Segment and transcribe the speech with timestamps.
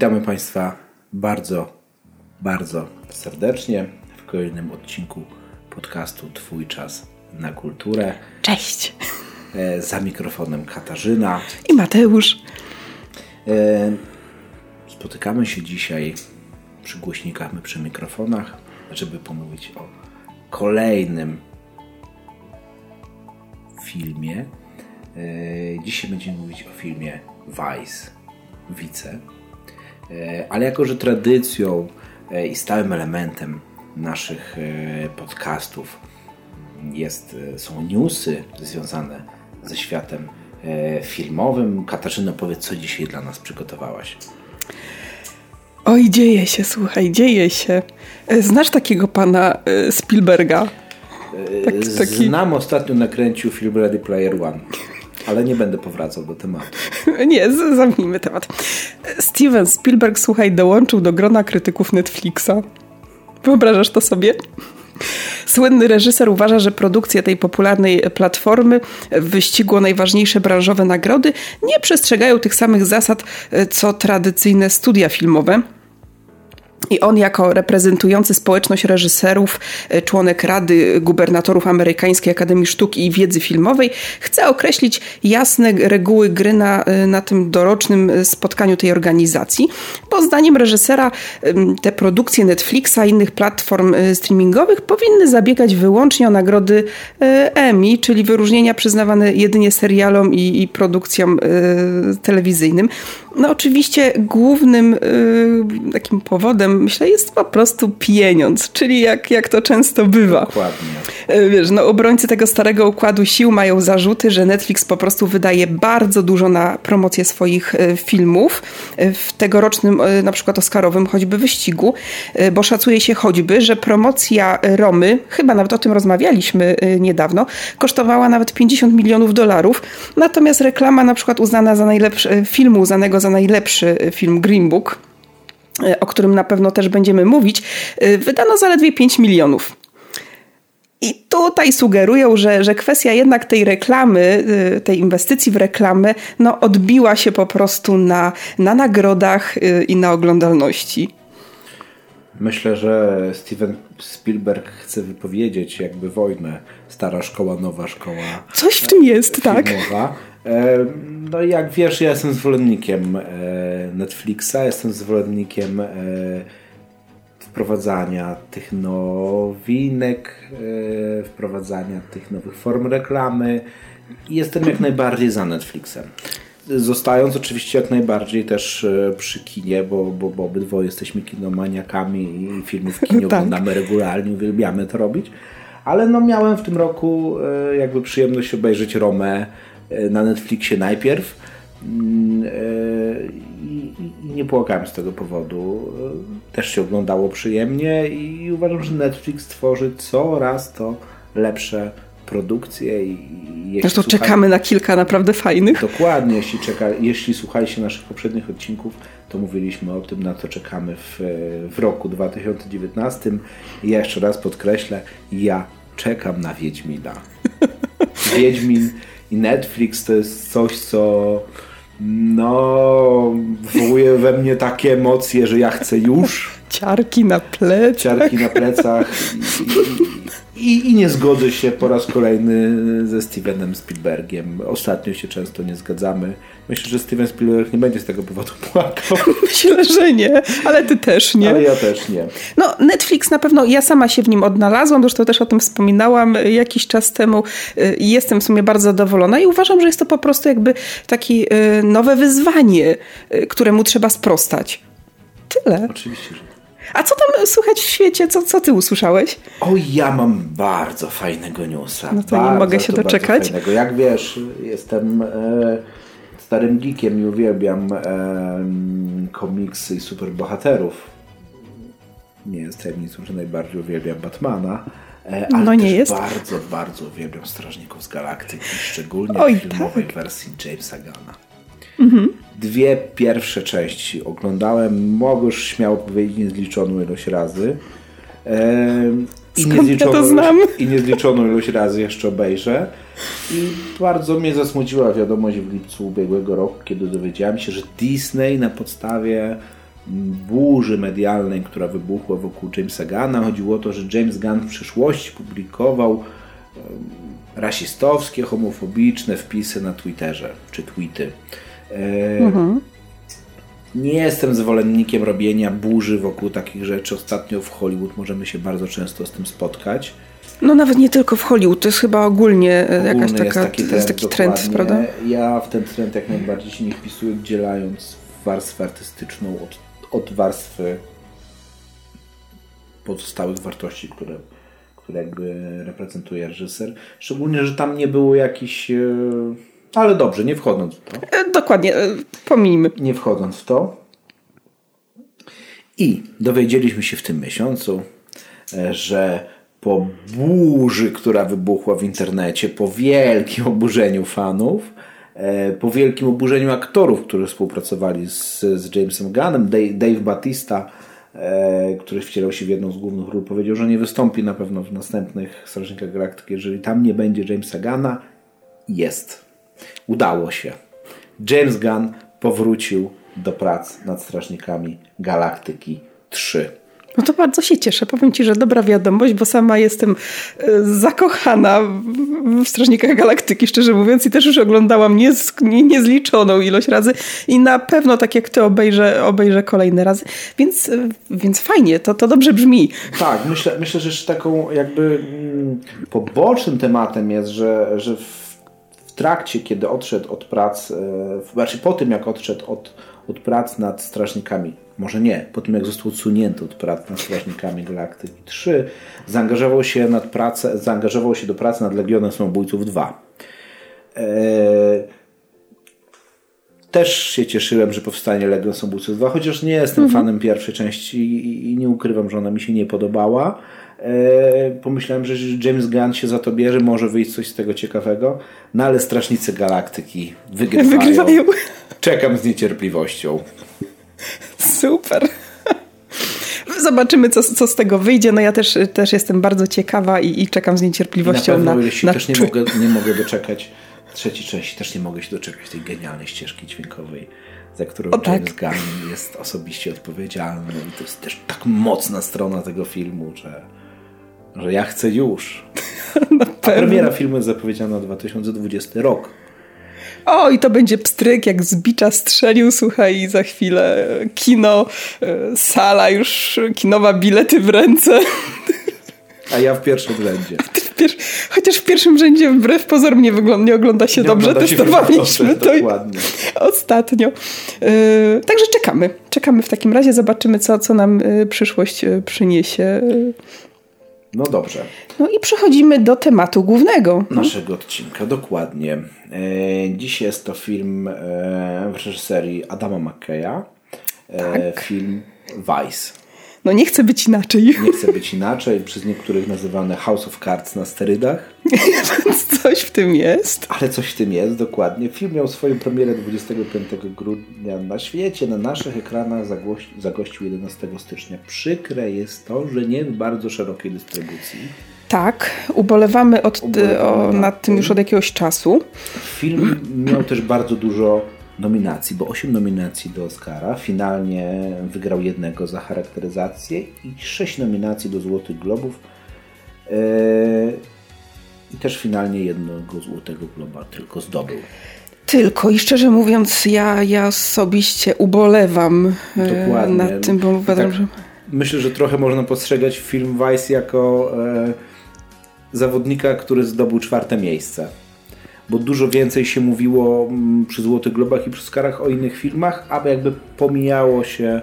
[0.00, 0.76] Witamy Państwa
[1.12, 1.82] bardzo,
[2.40, 5.22] bardzo serdecznie w kolejnym odcinku
[5.70, 8.14] podcastu Twój czas na kulturę.
[8.42, 8.96] Cześć!
[9.54, 11.40] E, za mikrofonem Katarzyna.
[11.68, 12.42] I Mateusz.
[13.48, 13.92] E,
[14.86, 16.14] spotykamy się dzisiaj
[16.84, 18.56] przy głośnikach, my przy mikrofonach,
[18.90, 19.88] żeby pomówić o
[20.50, 21.40] kolejnym
[23.84, 24.44] filmie.
[25.16, 28.10] E, dzisiaj będziemy mówić o filmie Vice,
[28.70, 29.18] Wice.
[30.10, 31.88] E, ale jako, że tradycją
[32.30, 33.60] e, i stałym elementem
[33.96, 35.98] naszych e, podcastów
[36.92, 39.22] jest, są newsy związane
[39.64, 40.28] ze światem
[41.02, 41.84] filmowym.
[41.84, 44.16] Katarzyna, powiedz, co dzisiaj dla nas przygotowałaś?
[45.84, 47.82] Oj, dzieje się, słuchaj, dzieje się.
[48.40, 49.58] Znasz takiego pana
[49.90, 50.68] Spielberga?
[51.64, 52.26] Tak, taki...
[52.26, 54.60] Znam, ostatnio nakręcił film Ready Player One.
[55.26, 56.78] Ale nie będę powracał do tematu.
[57.26, 58.48] Nie, zamknijmy temat.
[59.18, 62.50] Steven Spielberg, słuchaj, dołączył do grona krytyków Netflixa.
[63.44, 64.34] Wyobrażasz to sobie?
[65.46, 68.80] Słynny reżyser uważa, że produkcja tej popularnej platformy
[69.12, 71.32] w wyścigu o najważniejsze branżowe nagrody
[71.62, 73.24] nie przestrzegają tych samych zasad,
[73.70, 75.62] co tradycyjne studia filmowe.
[76.90, 83.40] I on, jako reprezentujący społeczność reżyserów, e, członek Rady Gubernatorów Amerykańskiej Akademii Sztuk i Wiedzy
[83.40, 89.68] Filmowej, chce określić jasne reguły gry na, e, na tym dorocznym e, spotkaniu tej organizacji,
[90.10, 91.10] bo zdaniem reżysera
[91.82, 96.84] te produkcje Netflixa i innych platform streamingowych powinny zabiegać wyłącznie o nagrody
[97.54, 101.40] Emmy, czyli wyróżnienia przyznawane jedynie serialom i, i produkcjom
[102.22, 102.88] telewizyjnym.
[103.36, 109.62] No oczywiście głównym y, takim powodem, myślę, jest po prostu pieniądz, czyli jak, jak to
[109.62, 110.40] często bywa.
[110.40, 110.88] Dokładnie.
[111.30, 115.66] Y, wiesz, no obrońcy tego starego układu sił mają zarzuty, że Netflix po prostu wydaje
[115.66, 118.62] bardzo dużo na promocję swoich y, filmów
[119.00, 121.94] y, w tegorocznym, na przykład Oscarowym choćby wyścigu,
[122.52, 127.46] bo szacuje się choćby, że promocja Romy, chyba nawet o tym rozmawialiśmy niedawno,
[127.78, 129.82] kosztowała nawet 50 milionów dolarów,
[130.16, 135.09] natomiast reklama na przykład uznana za najlepszy, filmu uznanego za najlepszy film Green Book, e,
[136.00, 137.62] o którym na pewno też będziemy mówić,
[137.98, 139.76] e, wydano zaledwie 5 milionów.
[141.00, 144.44] I tutaj sugerują, że, że kwestia jednak tej reklamy,
[144.76, 149.54] e, tej inwestycji w reklamę, no odbiła się po prostu na, na nagrodach
[149.88, 151.08] i na oglądalności.
[152.40, 158.44] Myślę, że Steven Spielberg chce wypowiedzieć jakby wojnę stara szkoła, nowa szkoła.
[158.52, 159.68] Coś w tym jest, tak.
[159.68, 160.08] filmowa.
[160.08, 160.29] tak.
[161.30, 163.22] No jak wiesz, ja jestem zwolennikiem e,
[163.94, 165.86] Netflixa, jestem zwolennikiem e,
[167.38, 173.60] wprowadzania tych nowinek, e, wprowadzania tych nowych form reklamy
[174.28, 176.04] i jestem jak najbardziej za Netflixem.
[176.76, 178.86] Zostając oczywiście jak najbardziej też
[179.16, 183.42] przy kinie, bo, bo, bo obydwoje jesteśmy kinomaniakami i filmy w kinie tak.
[183.42, 185.30] oglądamy regularnie, uwielbiamy to robić.
[185.84, 187.36] Ale no miałem w tym roku
[187.78, 189.69] jakby przyjemność obejrzeć Romę E,
[190.10, 191.36] na Netflixie najpierw
[191.82, 192.50] mm, e,
[193.62, 193.92] i,
[194.34, 195.92] nie płakałem z tego powodu.
[196.52, 200.96] E, też się oglądało przyjemnie i uważam, że Netflix tworzy coraz to
[201.34, 201.90] lepsze
[202.26, 203.04] produkcje.
[203.04, 204.20] I, Zresztą słuchaj...
[204.20, 205.80] czekamy na kilka naprawdę fajnych.
[205.80, 208.94] Dokładnie, jeśli, czeka, jeśli słuchaliście naszych poprzednich odcinków,
[209.28, 211.20] to mówiliśmy o tym, na co czekamy w,
[211.70, 213.30] w roku 2019.
[213.84, 215.02] I ja jeszcze raz podkreślę,
[215.32, 217.12] ja czekam na Wiedźmina.
[218.36, 218.90] Wiedźmin
[219.30, 221.42] i Netflix to jest coś, co
[222.00, 223.34] no
[223.72, 226.50] wywołuje we mnie takie emocje, że ja chcę już.
[226.68, 227.96] Ciarki na plecach.
[228.02, 229.34] Ciarki na plecach.
[229.34, 229.38] I,
[230.02, 230.09] i,
[230.60, 232.76] i, nie zgodzę się po raz kolejny
[233.06, 234.60] ze Stevenem Spielbergiem.
[234.66, 236.32] Ostatnio się często nie zgadzamy.
[236.68, 239.18] Myślę, że Steven Spielberg nie będzie z tego powodu płakał.
[239.42, 241.50] Myślę, że nie, ale ty też nie.
[241.50, 242.26] Ale ja też nie.
[242.56, 246.36] No, Netflix na pewno, ja sama się w nim odnalazłam, zresztą też o tym wspominałam
[246.50, 247.42] jakiś czas temu
[247.98, 250.74] i jestem w sumie bardzo zadowolona i uważam, że jest to po prostu jakby
[251.06, 251.46] takie
[251.82, 252.96] nowe wyzwanie,
[253.34, 254.80] y, któremu trzeba sprostać.
[255.48, 255.86] Tyle.
[255.90, 256.59] Oczywiście, że
[256.94, 258.28] a co tam słychać w świecie?
[258.28, 259.40] Co, co ty usłyszałeś?
[259.60, 262.10] O, ja mam bardzo fajnego newsa.
[262.12, 263.42] No to bardzo, nie mogę się doczekać.
[263.42, 263.70] Fajnego.
[263.70, 265.28] Jak wiesz, jestem e,
[266.38, 267.98] starym geekiem i uwielbiam e,
[269.32, 271.10] komiksy i superbohaterów.
[272.46, 274.84] Nie jest tajemnicą, że najbardziej uwielbiam Batmana.
[275.26, 276.12] E, ale no nie jest.
[276.12, 280.14] bardzo, bardzo uwielbiam Strażników z Galaktyki, szczególnie Oj, w filmowej tak.
[280.14, 281.34] wersji Jamesa Gana.
[281.98, 282.28] Mhm.
[282.60, 287.76] Dwie pierwsze części oglądałem, mogę już śmiało powiedzieć, niezliczoną ilość razy.
[289.56, 290.56] I niezliczoną, ja to znam?
[290.56, 292.86] Ilość, I niezliczoną ilość razy jeszcze obejrzę.
[293.52, 293.68] I
[294.00, 299.56] bardzo mnie zasmuciła wiadomość w lipcu ubiegłego roku, kiedy dowiedziałem się, że Disney na podstawie
[300.48, 303.44] burzy medialnej, która wybuchła wokół Jamesa Gunna.
[303.44, 306.24] Chodziło o to, że James Gunn w przyszłości publikował
[307.56, 311.30] rasistowskie, homofobiczne wpisy na Twitterze czy tweety.
[312.40, 312.80] Mhm.
[313.94, 317.14] Nie jestem zwolennikiem robienia burzy wokół takich rzeczy.
[317.14, 320.14] Ostatnio w Hollywood możemy się bardzo często z tym spotkać.
[320.62, 323.76] No nawet nie tylko w Hollywood, to jest chyba ogólnie, ogólnie jakaś taka, jest taki
[323.76, 325.02] trend, jest taki trend prawda?
[325.26, 329.78] Ja w ten trend jak najbardziej się nie wpisuję, dzielając warstwę artystyczną od,
[330.10, 330.96] od warstwy
[333.04, 334.34] pozostałych wartości, które,
[334.96, 335.54] które jakby
[335.84, 336.94] reprezentuje reżyser.
[337.18, 338.90] Szczególnie, że tam nie było jakichś...
[338.90, 338.96] E,
[339.94, 341.16] ale dobrze, nie wchodząc w to.
[341.16, 342.08] E, dokładnie, e,
[342.44, 342.90] pomijmy.
[343.00, 343.96] Nie wchodząc w to.
[345.98, 348.02] I dowiedzieliśmy się w tym miesiącu,
[348.90, 349.46] że
[349.80, 350.06] po
[350.36, 354.94] burzy, która wybuchła w internecie, po wielkim oburzeniu fanów,
[355.34, 360.90] e, po wielkim oburzeniu aktorów, którzy współpracowali z, z Jamesem Gunnem, Dave, Dave Batista,
[361.34, 364.82] e, który wcielał się w jedną z głównych ról, powiedział, że nie wystąpi na pewno
[364.82, 368.20] w następnych Strażnikach Galaktyki, jeżeli tam nie będzie Jamesa Gunna.
[368.88, 369.49] Jest.
[370.06, 370.72] Udało się.
[371.50, 376.00] James Gunn powrócił do prac nad Strażnikami Galaktyki
[376.30, 376.80] 3.
[377.18, 378.06] No to bardzo się cieszę.
[378.06, 380.16] Powiem Ci, że dobra wiadomość, bo sama jestem
[380.58, 381.80] e, zakochana
[382.64, 387.12] w Strażnikach Galaktyki, szczerze mówiąc, i też już oglądałam niez, nie, niezliczoną ilość razy
[387.48, 390.24] i na pewno tak jak Ty obejrzę, obejrzę kolejne razy.
[390.58, 392.90] Więc, e, więc fajnie, to, to dobrze brzmi.
[393.18, 395.80] Tak, myślę, myślę, że jeszcze taką jakby mm,
[396.10, 398.49] pobocznym tematem jest, że, że w
[399.20, 400.96] trakcie, kiedy odszedł od prac, e,
[401.52, 402.94] znaczy po tym jak odszedł od,
[403.28, 407.84] od prac nad Strażnikami może nie, po tym jak został odsunięty od pracy nad Strażnikami
[407.84, 408.88] Galaktyki 3,
[409.26, 413.22] zaangażował się, nad pracę, zaangażował się do pracy nad Legionem Samobójców 2.
[414.16, 414.24] Eee,
[416.90, 420.24] też się cieszyłem, że powstanie Legion Samobójców 2, chociaż nie jestem mhm.
[420.24, 423.58] fanem pierwszej części i, i, nie ukrywam, że ona mi się nie podobała.
[424.02, 428.38] Eee, pomyślałem, że James Gunn się za to bierze, może wyjść coś z tego ciekawego,
[428.74, 430.98] no ale Strażnicy Galaktyki wygrywają.
[430.98, 431.44] wygrywają.
[432.00, 433.42] Czekam z niecierpliwością.
[434.58, 435.28] Super.
[436.82, 438.32] Zobaczymy, co, co z tego wyjdzie.
[438.32, 442.12] No ja też, też jestem bardzo ciekawa i, i czekam z niecierpliwością na, na, na
[442.12, 443.70] też nie mogę, nie mogę doczekać
[444.14, 447.28] trzeciej części, też nie mogę się doczekać tej genialnej ścieżki dźwiękowej,
[447.78, 448.34] za którą o, tak.
[448.34, 448.74] James tak.
[448.74, 453.62] Gunn jest osobiście odpowiedzialny i to jest też tak mocna strona tego filmu, że,
[454.56, 455.64] że ja chcę już.
[456.40, 459.28] A premiera filmu jest zapowiedziana na 2020 rok.
[460.26, 464.86] O, i to będzie pstryk, jak z bicza strzelił, słuchaj, i za chwilę kino,
[465.22, 468.20] e, sala już, kinowa, bilety w ręce.
[469.54, 470.56] A ja w pierwszym rzędzie.
[471.50, 474.50] Chociaż w pierwszym rzędzie wbrew pozorom nie, wygląda, nie ogląda się nie dobrze.
[474.50, 476.20] Ogląda Testowaliśmy się to dokładnie.
[476.54, 477.28] ostatnio.
[477.28, 479.10] Yy, także czekamy.
[479.30, 480.12] Czekamy w takim razie.
[480.12, 483.02] Zobaczymy, co, co nam yy, przyszłość przyniesie.
[484.34, 484.84] No dobrze.
[485.18, 487.24] No i przechodzimy do tematu głównego.
[487.30, 488.92] Naszego odcinka, dokładnie.
[488.94, 489.00] E,
[489.96, 491.12] dziś jest to film e,
[491.92, 493.62] w reżyserii Adama McKeya.
[494.28, 494.84] E, tak.
[494.84, 495.22] Film
[495.56, 496.19] Vice.
[496.70, 497.64] No nie chce być inaczej.
[497.82, 501.54] Nie chce być inaczej, przez niektórych nazywany House of Cards na sterydach.
[502.24, 503.66] Więc coś w tym jest.
[503.68, 505.08] Ale coś w tym jest, dokładnie.
[505.08, 509.44] Film miał swoją premierę 25 grudnia na świecie, na naszych ekranach
[509.98, 511.38] zagościł 11 stycznia.
[511.46, 514.58] Przykre jest to, że nie w bardzo szerokiej dystrybucji.
[515.08, 518.84] Tak, ubolewamy, od, ubolewamy o, nad tym już od jakiegoś czasu.
[519.38, 523.74] Film miał też bardzo dużo nominacji, bo 8 nominacji do Oscara.
[523.74, 529.00] Finalnie wygrał jednego za charakteryzację i 6 nominacji do Złotych Globów.
[529.90, 529.96] Eee,
[531.74, 534.56] I też finalnie jednego Złotego Globa tylko zdobył.
[535.26, 539.96] Tylko i szczerze mówiąc, ja, ja osobiście ubolewam e, Dokładnie.
[539.96, 541.06] nad tym, bo uważam, tak, że.
[541.52, 544.72] Myślę, że trochę można postrzegać film Vice jako e,
[545.72, 547.88] zawodnika, który zdobył czwarte miejsce
[548.70, 552.86] bo dużo więcej się mówiło mm, przy Złotych Globach i przy Skarach o innych filmach,
[552.88, 554.60] aby jakby pomijało się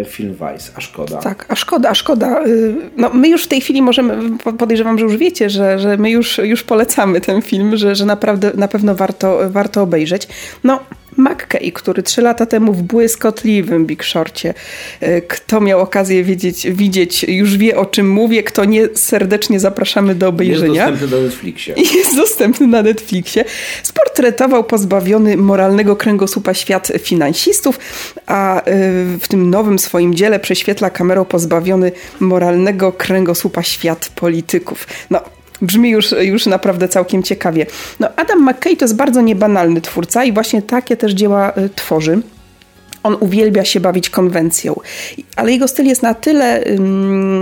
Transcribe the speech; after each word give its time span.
e, 0.00 0.04
film 0.04 0.32
Vice, 0.32 0.72
a 0.76 0.80
szkoda. 0.80 1.16
Tak, 1.16 1.46
a 1.48 1.56
szkoda, 1.56 1.90
a 1.90 1.94
szkoda. 1.94 2.46
Y, 2.46 2.74
no, 2.96 3.10
my 3.14 3.28
już 3.28 3.44
w 3.44 3.48
tej 3.48 3.60
chwili 3.60 3.82
możemy, 3.82 4.38
podejrzewam, 4.58 4.98
że 4.98 5.04
już 5.04 5.16
wiecie, 5.16 5.50
że, 5.50 5.78
że 5.78 5.96
my 5.96 6.10
już, 6.10 6.38
już 6.38 6.62
polecamy 6.62 7.20
ten 7.20 7.42
film, 7.42 7.76
że, 7.76 7.94
że 7.94 8.06
naprawdę 8.06 8.52
na 8.54 8.68
pewno 8.68 8.94
warto, 8.94 9.38
warto 9.50 9.82
obejrzeć. 9.82 10.28
No, 10.64 10.80
McKay, 11.16 11.72
który 11.72 12.02
trzy 12.02 12.22
lata 12.22 12.46
temu 12.46 12.72
w 12.72 12.82
błyskotliwym 12.82 13.86
Big 13.86 14.04
Shorcie, 14.04 14.54
e, 15.00 15.20
kto 15.20 15.60
miał 15.60 15.80
okazję 15.80 16.24
widzieć, 16.24 16.66
widzieć, 16.70 17.22
już 17.22 17.56
wie 17.56 17.76
o 17.76 17.86
czym 17.86 18.10
mówię, 18.10 18.42
kto 18.42 18.64
nie, 18.64 18.88
serdecznie 18.94 19.60
zapraszamy 19.60 20.14
do 20.14 20.28
obejrzenia. 20.28 20.88
Jest 20.88 20.96
dostępny 20.96 21.16
na 21.16 21.22
Netflixie. 21.22 21.74
Jest 21.98 22.16
dostępny 22.16 22.66
na 22.66 22.82
Netflixie. 22.82 23.44
Sportretował 23.82 24.64
pozbawiony 24.64 25.36
moralnego 25.36 25.96
kręgosłupa 25.96 26.54
świat 26.54 26.92
finansistów, 26.98 27.78
a 28.26 28.60
e, 28.60 28.62
w 29.20 29.28
tym 29.28 29.50
nowym 29.50 29.78
swoim 29.78 30.14
dziele 30.14 30.40
prześwietla 30.40 30.90
kamerą 30.90 31.24
pozbawiony 31.24 31.92
moralnego 32.20 32.92
kręgosłupa 32.92 33.62
świat 33.62 34.08
polityków. 34.14 34.86
No, 35.10 35.20
brzmi 35.62 35.90
już, 35.90 36.14
już 36.20 36.46
naprawdę 36.46 36.88
całkiem 36.88 37.22
ciekawie. 37.22 37.66
No, 38.00 38.08
Adam 38.16 38.42
McKay 38.50 38.76
to 38.76 38.84
jest 38.84 38.96
bardzo 38.96 39.20
niebanalny 39.20 39.80
twórca 39.80 40.24
i 40.24 40.32
właśnie 40.32 40.62
takie 40.62 40.96
też 40.96 41.12
dzieła 41.12 41.52
y, 41.56 41.70
tworzy. 41.76 42.22
On 43.02 43.16
uwielbia 43.20 43.64
się 43.64 43.80
bawić 43.80 44.10
konwencją, 44.10 44.74
ale 45.36 45.52
jego 45.52 45.68
styl 45.68 45.86
jest 45.86 46.02
na 46.02 46.14
tyle 46.14 46.64
um, 46.64 47.40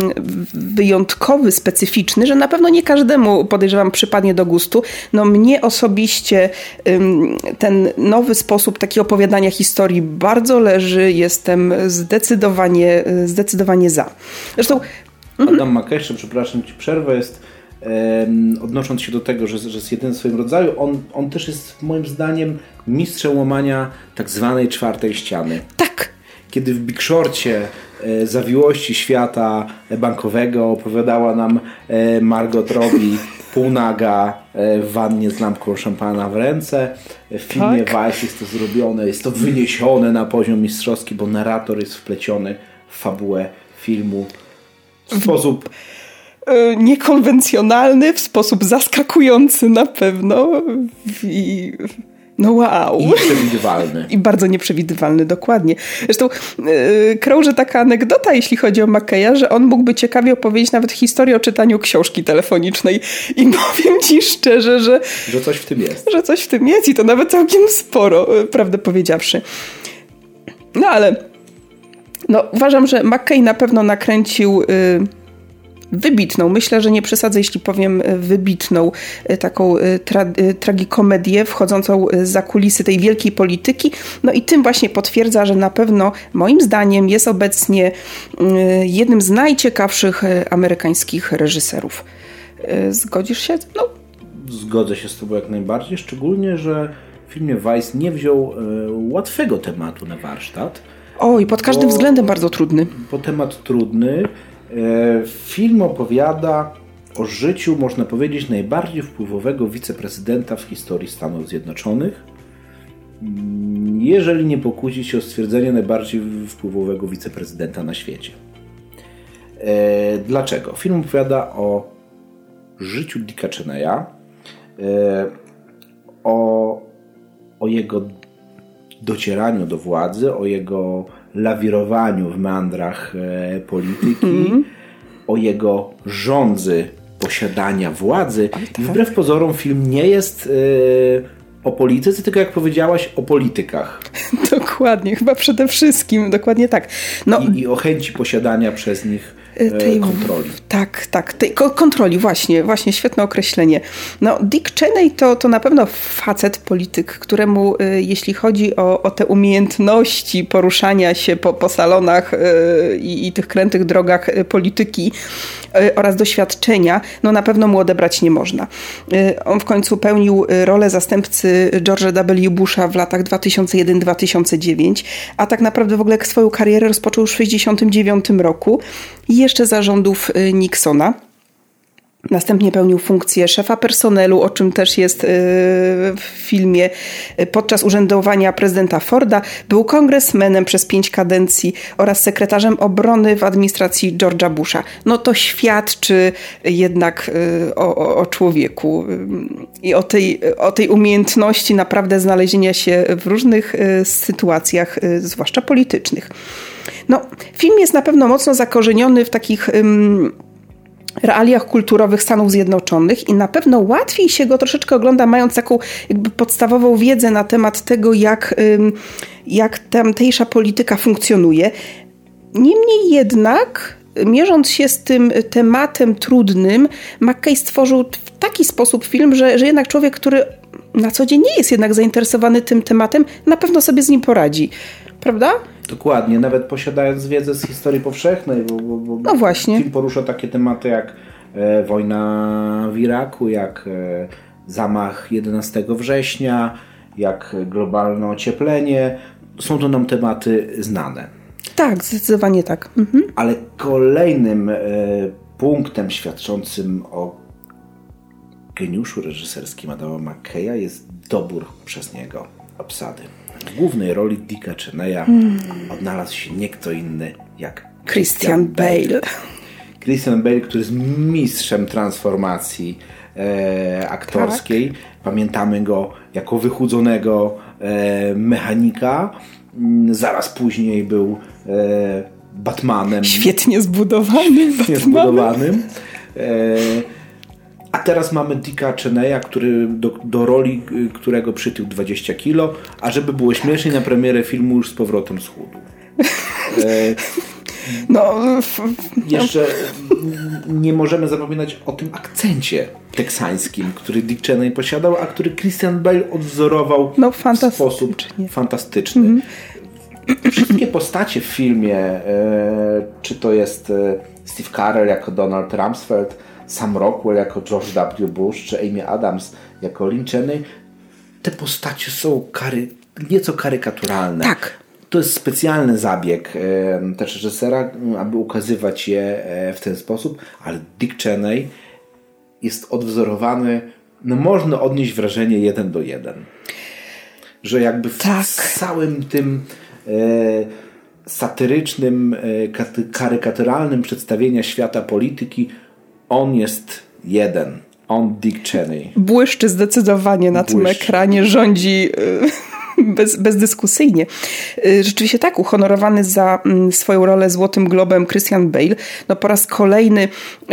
wyjątkowy, 0.54 1.52
specyficzny, 1.52 2.26
że 2.26 2.34
na 2.34 2.48
pewno 2.48 2.68
nie 2.68 2.82
każdemu, 2.82 3.44
podejrzewam, 3.44 3.90
przypadnie 3.90 4.34
do 4.34 4.46
gustu. 4.46 4.82
No 5.12 5.24
mnie 5.24 5.60
osobiście 5.60 6.50
um, 6.86 7.36
ten 7.58 7.88
nowy 7.96 8.34
sposób 8.34 8.78
takiego 8.78 9.02
opowiadania 9.02 9.50
historii 9.50 10.02
bardzo 10.02 10.58
leży. 10.58 11.12
Jestem 11.12 11.74
zdecydowanie, 11.86 13.04
zdecydowanie 13.24 13.90
za. 13.90 14.10
Zresztą 14.54 14.80
Adam 15.38 15.78
McKay, 15.78 16.00
przepraszam 16.16 16.62
ci 16.62 16.72
przerwę, 16.72 17.16
jest 17.16 17.40
odnosząc 18.62 19.02
się 19.02 19.12
do 19.12 19.20
tego, 19.20 19.46
że, 19.46 19.58
że 19.58 19.78
jest 19.78 19.92
jedyny 19.92 20.12
w 20.12 20.16
swoim 20.16 20.36
rodzaju, 20.36 20.72
on, 20.76 21.02
on 21.12 21.30
też 21.30 21.48
jest 21.48 21.82
moim 21.82 22.06
zdaniem 22.06 22.58
mistrzem 22.86 23.38
łamania 23.38 23.90
tak 24.14 24.30
zwanej 24.30 24.68
czwartej 24.68 25.14
ściany. 25.14 25.60
Tak. 25.76 26.08
Kiedy 26.50 26.74
w 26.74 26.80
Big 26.80 27.02
Shorcie 27.02 27.68
e, 28.02 28.26
zawiłości 28.26 28.94
świata 28.94 29.66
bankowego 29.98 30.70
opowiadała 30.70 31.36
nam 31.36 31.60
e, 31.88 32.20
Margot 32.20 32.70
Robbie 32.70 33.16
półnaga 33.54 34.38
e, 34.54 34.78
w 34.80 34.92
wannie 34.92 35.30
z 35.30 35.40
lampką 35.40 35.76
szampana 35.76 36.28
w 36.28 36.36
ręce. 36.36 36.96
W 37.30 37.40
filmie 37.40 37.84
tak. 37.84 38.06
Vice 38.06 38.26
jest 38.26 38.38
to 38.38 38.44
zrobione, 38.44 39.06
jest 39.06 39.24
to 39.24 39.30
wyniesione 39.30 40.12
na 40.12 40.24
poziom 40.24 40.60
mistrzowski, 40.60 41.14
bo 41.14 41.26
narrator 41.26 41.78
jest 41.78 41.94
wpleciony 41.94 42.54
w 42.88 42.98
fabułę 42.98 43.48
filmu 43.80 44.26
w 45.06 45.22
sposób 45.22 45.68
E, 45.68 46.09
niekonwencjonalny, 46.76 48.12
w 48.12 48.20
sposób 48.20 48.64
zaskakujący 48.64 49.68
na 49.68 49.86
pewno. 49.86 50.62
I, 51.22 51.72
no 52.40 52.52
wow. 52.52 53.00
I 53.00 53.06
nieprzewidywalny. 53.06 54.06
I 54.10 54.18
bardzo 54.18 54.46
nieprzewidywalny, 54.46 55.24
dokładnie. 55.24 55.74
Zresztą 56.04 56.28
yy, 56.58 57.18
krąży 57.20 57.54
taka 57.54 57.80
anegdota, 57.80 58.34
jeśli 58.34 58.56
chodzi 58.56 58.82
o 58.82 58.86
Mackeya, 58.86 59.36
że 59.36 59.48
on 59.48 59.64
mógłby 59.64 59.94
ciekawie 59.94 60.32
opowiedzieć 60.32 60.72
nawet 60.72 60.92
historię 60.92 61.36
o 61.36 61.40
czytaniu 61.40 61.78
książki 61.78 62.24
telefonicznej. 62.24 63.00
I 63.36 63.46
powiem 63.74 64.00
ci 64.02 64.22
szczerze, 64.22 64.80
że... 64.80 65.00
Że 65.28 65.40
coś 65.40 65.56
w 65.56 65.66
tym 65.66 65.80
jest. 65.80 66.10
Że 66.12 66.22
coś 66.22 66.40
w 66.40 66.48
tym 66.48 66.68
jest 66.68 66.88
i 66.88 66.94
to 66.94 67.04
nawet 67.04 67.30
całkiem 67.30 67.62
sporo, 67.68 68.40
e, 68.40 68.44
prawdę 68.44 68.78
powiedziawszy. 68.78 69.42
No 70.74 70.86
ale... 70.86 71.16
No, 72.28 72.44
uważam, 72.52 72.86
że 72.86 73.02
McKay 73.04 73.42
na 73.42 73.54
pewno 73.54 73.82
nakręcił... 73.82 74.62
Yy, 74.62 75.19
wybitną, 75.92 76.48
myślę, 76.48 76.80
że 76.80 76.90
nie 76.90 77.02
przesadzę, 77.02 77.40
jeśli 77.40 77.60
powiem 77.60 78.02
e, 78.04 78.16
wybitną 78.16 78.92
e, 79.24 79.36
taką 79.36 79.78
e, 79.78 79.98
tra 79.98 80.26
tragikomedię 80.60 81.44
wchodzącą 81.44 82.06
za 82.22 82.42
kulisy 82.42 82.84
tej 82.84 82.98
wielkiej 82.98 83.32
polityki. 83.32 83.92
No 84.22 84.32
i 84.32 84.42
tym 84.42 84.62
właśnie 84.62 84.88
potwierdza, 84.88 85.46
że 85.46 85.56
na 85.56 85.70
pewno 85.70 86.12
moim 86.32 86.60
zdaniem 86.60 87.08
jest 87.08 87.28
obecnie 87.28 87.92
jednym 88.82 89.20
z 89.20 89.30
najciekawszych 89.30 90.22
amerykańskich 90.50 91.32
reżyserów. 91.32 92.04
Zgodzisz 92.90 93.38
się? 93.38 93.58
No. 93.76 93.88
Zgodzę 94.48 94.96
się 94.96 95.08
z 95.08 95.18
Tobą 95.18 95.34
jak 95.34 95.50
najbardziej, 95.50 95.98
szczególnie, 95.98 96.56
że 96.56 96.94
w 97.28 97.32
filmie 97.32 97.54
Vice 97.54 97.98
nie 97.98 98.12
wziął 98.12 98.54
łatwego 99.10 99.58
tematu 99.58 100.06
na 100.06 100.16
warsztat. 100.16 100.82
Oj, 101.18 101.46
pod 101.46 101.62
każdym 101.62 101.88
bo, 101.88 101.92
względem 101.92 102.26
bardzo 102.26 102.50
trudny. 102.50 102.86
Bo 103.10 103.18
temat 103.18 103.62
trudny, 103.62 104.28
film 105.26 105.82
opowiada 105.82 106.74
o 107.16 107.24
życiu, 107.24 107.76
można 107.78 108.04
powiedzieć, 108.04 108.48
najbardziej 108.48 109.02
wpływowego 109.02 109.68
wiceprezydenta 109.68 110.56
w 110.56 110.62
historii 110.62 111.08
Stanów 111.08 111.48
Zjednoczonych. 111.48 112.24
Jeżeli 113.98 114.44
nie 114.44 114.58
pokłócić 114.58 115.08
się 115.08 115.18
o 115.18 115.20
stwierdzenie 115.20 115.72
najbardziej 115.72 116.20
wpływowego 116.48 117.06
wiceprezydenta 117.06 117.82
na 117.82 117.94
świecie. 117.94 118.32
E, 119.58 120.18
dlaczego? 120.18 120.72
Film 120.72 121.00
opowiada 121.00 121.50
o 121.50 121.90
życiu 122.78 123.18
Dicka 123.18 123.48
Cheneya, 123.48 123.86
e, 123.86 124.06
o, 126.24 126.82
o 127.60 127.66
jego 127.66 128.02
docieraniu 129.02 129.66
do 129.66 129.78
władzy, 129.78 130.34
o 130.34 130.46
jego 130.46 131.04
lawirowaniu 131.34 132.30
w 132.30 132.38
meandrach 132.38 133.14
e, 133.16 133.60
polityki, 133.60 134.26
mm. 134.26 134.64
o 135.26 135.36
jego 135.36 135.90
rządzy 136.06 136.88
posiadania 137.18 137.90
władzy. 137.90 138.48
Tak. 138.48 138.78
I 138.78 138.82
wbrew 138.82 139.14
pozorom 139.14 139.54
film 139.54 139.90
nie 139.90 140.06
jest 140.06 140.46
e, 140.46 141.40
o 141.64 141.72
polityce, 141.72 142.22
tylko 142.22 142.40
jak 142.40 142.52
powiedziałaś, 142.52 143.12
o 143.16 143.22
politykach. 143.22 144.02
Dokładnie, 144.58 145.16
chyba 145.16 145.34
przede 145.34 145.68
wszystkim, 145.68 146.30
dokładnie 146.30 146.68
tak. 146.68 146.88
No, 147.26 147.38
I, 147.38 147.58
I 147.58 147.66
o 147.66 147.76
chęci 147.76 148.12
posiadania 148.12 148.72
przez 148.72 149.04
nich 149.04 149.39
tej 149.68 150.00
kontroli. 150.00 150.50
Tak, 150.68 151.06
tak, 151.06 151.32
tej 151.32 151.54
kontroli, 151.54 152.18
właśnie, 152.18 152.62
właśnie, 152.62 152.92
świetne 152.92 153.22
określenie. 153.22 153.80
No, 154.20 154.38
Dick 154.42 154.80
Cheney 154.80 155.10
to, 155.10 155.36
to 155.36 155.48
na 155.48 155.60
pewno 155.60 155.86
facet, 155.86 156.58
polityk, 156.58 157.12
któremu 157.12 157.76
e, 157.78 158.02
jeśli 158.02 158.34
chodzi 158.34 158.76
o, 158.76 159.02
o 159.02 159.10
te 159.10 159.26
umiejętności 159.26 160.44
poruszania 160.44 161.14
się 161.14 161.36
po, 161.36 161.52
po 161.52 161.68
salonach 161.68 162.34
e, 162.34 162.96
i, 162.96 163.26
i 163.26 163.32
tych 163.32 163.48
krętych 163.48 163.84
drogach 163.84 164.30
polityki, 164.48 165.12
oraz 165.96 166.16
doświadczenia, 166.16 167.00
no 167.22 167.32
na 167.32 167.42
pewno 167.42 167.68
mu 167.68 167.78
odebrać 167.78 168.22
nie 168.22 168.30
można. 168.30 168.66
On 169.44 169.60
w 169.60 169.64
końcu 169.64 169.96
pełnił 169.96 170.46
rolę 170.64 170.90
zastępcy 170.90 171.70
George'a 171.72 172.46
W. 172.46 172.50
Busha 172.50 172.88
w 172.88 172.94
latach 172.94 173.22
2001-2009, 173.22 175.04
a 175.36 175.46
tak 175.46 175.60
naprawdę 175.60 175.96
w 175.96 176.00
ogóle 176.00 176.18
swoją 176.22 176.50
karierę 176.50 176.88
rozpoczął 176.88 177.26
w 177.26 177.30
1969 177.30 178.42
roku 178.42 178.80
jeszcze 179.28 179.66
za 179.66 179.82
rządów 179.82 180.30
Nixona. 180.52 181.29
Następnie 182.30 182.72
pełnił 182.72 182.98
funkcję 182.98 183.48
szefa 183.48 183.76
personelu, 183.76 184.40
o 184.40 184.50
czym 184.50 184.72
też 184.72 184.98
jest 184.98 185.24
y, 185.24 185.26
w 186.16 186.20
filmie. 186.20 186.90
Podczas 187.52 187.82
urzędowania 187.82 188.52
prezydenta 188.52 189.00
Forda 189.00 189.42
był 189.68 189.84
kongresmenem 189.84 190.64
przez 190.64 190.86
pięć 190.86 191.10
kadencji 191.10 191.74
oraz 191.98 192.22
sekretarzem 192.22 192.78
obrony 192.78 193.36
w 193.36 193.44
administracji 193.44 194.16
George'a 194.16 194.50
Busha. 194.50 194.82
No 195.04 195.18
to 195.18 195.34
świadczy 195.34 196.32
jednak 196.64 197.30
y, 197.68 197.74
o, 197.74 198.16
o 198.16 198.26
człowieku 198.26 199.04
i 199.82 199.94
o 199.94 200.02
tej, 200.02 200.40
o 200.56 200.72
tej 200.72 200.88
umiejętności 200.88 201.74
naprawdę 201.74 202.20
znalezienia 202.20 202.74
się 202.74 203.04
w 203.16 203.26
różnych 203.26 203.74
sytuacjach, 204.04 204.98
zwłaszcza 205.18 205.62
politycznych. 205.62 206.30
No, 207.08 207.20
film 207.56 207.78
jest 207.78 207.94
na 207.94 208.02
pewno 208.02 208.28
mocno 208.28 208.54
zakorzeniony 208.54 209.24
w 209.24 209.30
takich 209.30 209.70
um, 209.74 210.32
realiach 211.22 211.66
kulturowych 211.66 212.22
Stanów 212.22 212.50
Zjednoczonych 212.50 213.28
i 213.28 213.34
na 213.34 213.48
pewno 213.48 213.80
łatwiej 213.80 214.28
się 214.28 214.46
go 214.46 214.58
troszeczkę 214.58 214.96
ogląda, 214.96 215.26
mając 215.26 215.54
taką 215.54 215.78
jakby 216.08 216.30
podstawową 216.30 216.96
wiedzę 216.96 217.30
na 217.30 217.44
temat 217.44 217.80
tego, 217.80 218.12
jak, 218.12 218.54
jak 219.46 219.78
tamtejsza 219.78 220.46
polityka 220.46 220.96
funkcjonuje. 220.96 221.70
Niemniej 222.54 223.10
jednak 223.10 223.96
mierząc 224.26 224.70
się 224.70 224.88
z 224.88 225.02
tym 225.02 225.32
tematem 225.50 226.14
trudnym, 226.14 226.88
McKay 227.20 227.56
stworzył 227.56 228.04
w 228.24 228.38
taki 228.38 228.64
sposób 228.64 229.04
film, 229.04 229.34
że, 229.34 229.58
że 229.58 229.66
jednak 229.66 229.88
człowiek, 229.88 230.16
który 230.16 230.44
na 230.94 231.10
co 231.10 231.26
dzień 231.26 231.40
nie 231.40 231.56
jest 231.56 231.70
jednak 231.70 231.94
zainteresowany 231.94 232.62
tym 232.62 232.82
tematem, 232.82 233.24
na 233.46 233.56
pewno 233.56 233.80
sobie 233.80 234.02
z 234.02 234.08
nim 234.08 234.20
poradzi. 234.20 234.70
Prawda? 235.20 235.52
Dokładnie, 235.90 236.38
nawet 236.38 236.64
posiadając 236.64 237.26
wiedzę 237.26 237.54
z 237.54 237.66
historii 237.66 238.00
powszechnej, 238.00 238.62
bo, 238.62 238.76
bo, 238.76 238.96
bo 238.96 239.32
no 239.32 239.38
właśnie. 239.38 239.78
film 239.78 239.90
porusza 239.90 240.22
takie 240.22 240.48
tematy 240.48 240.88
jak 240.88 241.16
e, 241.54 241.84
wojna 241.84 242.88
w 242.92 242.98
Iraku, 242.98 243.48
jak 243.48 243.88
e, 243.88 244.28
zamach 244.66 245.32
11 245.32 245.84
września, 245.88 246.74
jak 247.16 247.56
globalne 247.66 248.28
ocieplenie. 248.28 249.18
Są 249.60 249.78
to 249.78 249.88
nam 249.88 250.06
tematy 250.06 250.76
znane. 250.78 251.28
Tak, 251.76 252.04
zdecydowanie 252.04 252.62
tak. 252.62 252.90
Mhm. 252.98 253.24
Ale 253.36 253.54
kolejnym 253.76 254.68
e, 254.68 254.76
punktem 255.58 256.10
świadczącym 256.10 257.04
o 257.10 257.36
geniuszu 258.74 259.22
reżyserskim 259.22 259.90
Adama 259.90 260.32
McKeya 260.32 260.82
jest 260.82 261.08
dobór 261.30 261.64
przez 261.84 262.14
niego 262.14 262.46
obsady. 262.78 263.22
W 263.66 263.76
głównej 263.76 264.14
roli 264.14 264.38
Dicka 264.38 264.74
Cheneya 264.74 265.24
odnalazł 265.90 266.34
się 266.34 266.50
nie 266.52 266.68
kto 266.68 266.90
inny 266.90 267.34
jak 267.58 267.86
Christian, 268.06 268.66
Bale. 268.66 269.20
Christian 270.00 270.42
Bale, 270.42 270.60
który 270.60 270.78
jest 270.78 270.92
mistrzem 271.18 271.86
transformacji 271.86 272.98
e, 273.36 274.08
aktorskiej. 274.08 274.88
Tak. 274.88 274.98
Pamiętamy 275.24 275.80
go 275.80 276.12
jako 276.34 276.58
wychudzonego 276.58 277.58
e, 277.80 278.34
mechanika. 278.34 279.30
Mm, 279.78 280.14
zaraz 280.14 280.48
później 280.48 281.04
był 281.04 281.38
e, 281.66 282.22
Batmanem. 282.54 283.24
Świetnie 283.24 283.80
zbudowanym. 283.80 284.72
Świetnie 284.72 284.96
zbudowanym. 284.96 285.82
E, 286.36 286.40
A 287.92 287.98
teraz 287.98 288.32
mamy 288.32 288.56
Dicka 288.56 288.92
Cheneya, 288.92 289.40
który 289.44 289.86
do, 289.88 290.18
do 290.24 290.46
roli, 290.46 290.82
y, 290.92 291.08
którego 291.12 291.52
przytył 291.52 291.86
20 291.86 292.34
kilo, 292.34 292.74
a 293.00 293.10
żeby 293.10 293.32
było 293.32 293.54
śmieszniej, 293.54 293.94
na 293.94 294.00
premierę 294.00 294.44
filmu 294.44 294.76
już 294.76 294.90
z 294.90 294.94
powrotem 294.94 295.40
schudł. 295.40 295.78
E, 296.84 297.14
no, 298.08 298.34
jeszcze 299.26 299.66
nie 300.66 300.92
możemy 300.92 301.28
zapominać 301.28 301.80
o 301.86 301.92
tym 301.92 302.08
akcencie 302.12 302.88
teksańskim, 303.12 303.92
który 303.94 304.22
Dick 304.22 304.46
Cheney 304.46 304.70
posiadał, 304.70 305.16
a 305.16 305.26
który 305.26 305.50
Christian 305.50 306.00
Bale 306.00 306.30
odwzorował 306.30 307.12
no, 307.18 307.30
w 307.30 307.44
sposób 307.74 308.16
fantastyczny. 308.48 309.22
Mm 309.22 309.40
-hmm. 309.40 310.50
Wszystkie 310.50 310.86
postacie 310.86 311.40
w 311.40 311.44
filmie, 311.44 311.96
e, 311.96 313.02
czy 313.22 313.34
to 313.34 313.52
jest 313.52 313.90
e, 313.90 314.14
Steve 314.44 314.68
Carell 314.76 315.08
jako 315.08 315.30
Donald 315.30 315.74
Rumsfeld, 315.74 316.36
Sam 316.70 316.96
Rockwell 316.96 317.36
jako 317.36 317.60
George 317.60 317.86
W. 318.18 318.28
Bush, 318.28 318.64
czy 318.64 318.80
Amy 318.80 319.08
Adams 319.08 319.52
jako 319.82 320.06
Lynn 320.06 320.24
Cheney, 320.26 320.62
te 321.42 321.50
postacie 321.50 322.10
są 322.10 322.46
kary, 322.52 322.88
nieco 323.30 323.52
karykaturalne. 323.52 324.44
Tak. 324.44 324.78
To 325.10 325.18
jest 325.18 325.34
specjalny 325.34 325.98
zabieg 325.98 326.56
e, 326.56 327.14
też 327.16 327.34
reżysera, 327.34 327.90
aby 328.18 328.36
ukazywać 328.36 329.08
je 329.08 329.44
e, 329.44 329.72
w 329.72 329.80
ten 329.80 329.96
sposób, 329.96 330.38
ale 330.64 330.80
Dick 330.98 331.22
Cheney 331.22 331.68
jest 332.62 332.86
odwzorowany, 332.90 333.80
no 334.24 334.36
można 334.36 334.80
odnieść 334.80 335.12
wrażenie 335.12 335.58
jeden 335.58 335.90
do 335.92 336.02
jeden. 336.02 336.44
Że 337.62 337.80
jakby 337.80 338.08
w 338.08 338.18
tak. 338.18 338.46
całym 338.46 339.22
tym 339.22 339.64
e, 340.06 340.10
satyrycznym, 341.26 342.34
e, 342.34 343.04
karykaturalnym 343.12 344.02
przedstawienia 344.02 344.62
świata 344.62 345.02
polityki 345.02 345.68
on 346.30 346.54
jest 346.54 347.02
jeden. 347.24 347.78
On 348.08 348.36
Dick 348.40 348.68
Cheney. 348.68 349.12
Błyszczy 349.16 349.68
zdecydowanie 349.68 350.50
na 350.50 350.62
Błyszczy. 350.62 350.76
tym 350.76 350.86
ekranie, 350.86 351.44
rządzi 351.44 352.08
y, 352.18 352.50
bez, 353.16 353.36
bezdyskusyjnie. 353.36 354.26
Y, 354.86 355.04
rzeczywiście 355.04 355.38
tak, 355.38 355.58
uhonorowany 355.58 356.24
za 356.24 356.58
mm, 356.66 356.92
swoją 356.92 357.26
rolę 357.26 357.50
Złotym 357.50 357.88
Globem 357.88 358.26
Christian 358.26 358.70
Bale, 358.70 358.96
no 359.28 359.36
po 359.36 359.48
raz 359.48 359.66
kolejny 359.66 360.28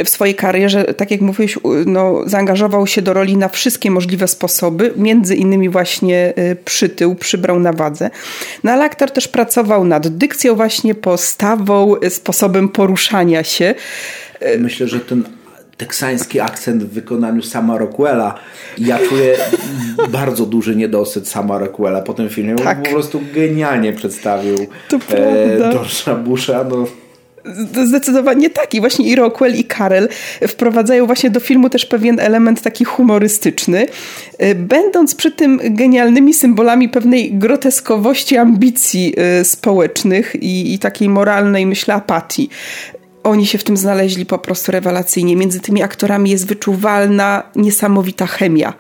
w 0.06 0.10
swojej 0.10 0.36
karierze, 0.36 0.84
tak 0.84 1.12
jak 1.12 1.22
mówiłeś, 1.22 1.60
no, 1.86 2.22
zaangażował 2.26 2.88
się 2.88 3.02
do 3.02 3.14
roli 3.14 3.38
na 3.38 3.50
wszystkie 3.50 3.92
możliwe 3.92 4.28
sposoby, 4.28 4.94
między 4.96 5.36
innymi 5.36 5.70
właśnie 5.70 6.34
y, 6.38 6.56
przytył, 6.66 7.16
przybrał 7.16 7.60
na 7.60 7.74
wadze. 7.74 8.10
No 8.64 8.72
ale 8.72 8.84
aktor 8.84 9.12
też 9.12 9.28
pracował 9.28 9.86
nad 9.86 10.08
dykcją 10.08 10.56
właśnie, 10.56 10.96
postawą, 10.96 11.96
sposobem 12.10 12.70
poruszania 12.70 13.44
się. 13.44 13.76
Myślę, 14.60 14.88
że 14.88 15.00
ten 15.00 15.24
teksański 15.78 16.40
akcent 16.40 16.84
w 16.84 16.90
wykonaniu 16.90 17.42
Sama 17.42 17.78
Rockwella. 17.78 18.36
Ja 18.78 19.00
czuję 19.10 19.36
bardzo 20.10 20.46
duży 20.46 20.76
niedosyt 20.76 21.28
Sama 21.28 21.58
Rockwella 21.58 22.02
po 22.02 22.14
tym 22.14 22.30
filmie. 22.30 22.56
Tak. 22.56 22.84
Po 22.84 22.90
prostu 22.90 23.22
genialnie 23.34 23.94
przedstawił 23.94 24.58
to 24.90 24.98
e, 25.10 25.58
George'a 25.60 26.24
Busha. 26.24 26.64
No. 26.70 26.86
Zdecydowanie 27.86 28.50
tak. 28.50 28.74
I 28.74 28.80
właśnie 28.80 29.10
i 29.10 29.16
Rockwell, 29.16 29.56
i 29.56 29.64
Karel 29.64 30.10
wprowadzają 30.48 31.06
właśnie 31.06 31.30
do 31.30 31.40
filmu 31.40 31.70
też 31.70 31.86
pewien 31.86 32.20
element 32.20 32.62
taki 32.62 32.86
humorystyczny, 32.86 33.86
e, 34.38 34.56
będąc 34.56 35.16
przy 35.16 35.32
tym 35.32 35.60
genialnymi 35.64 36.34
symbolami 36.34 36.90
pewnej 36.90 37.34
groteskowości 37.34 38.38
ambicji 38.38 39.14
e, 39.18 39.44
społecznych 39.44 40.36
i, 40.36 40.74
i 40.74 40.80
takiej 40.80 41.10
moralnej, 41.10 41.66
myślę, 41.66 41.94
apatii 41.94 42.50
oni 43.28 43.48
się 43.48 43.58
w 43.58 43.64
tym 43.64 43.78
znaleźli 43.78 44.26
po 44.26 44.38
prostu 44.38 44.72
rewelacyjnie. 44.72 45.36
Między 45.36 45.60
tymi 45.60 45.84
aktorami 45.84 46.30
jest 46.30 46.48
wyczuwalna, 46.48 47.44
niesamowita 47.56 48.28
chemia. 48.28 48.74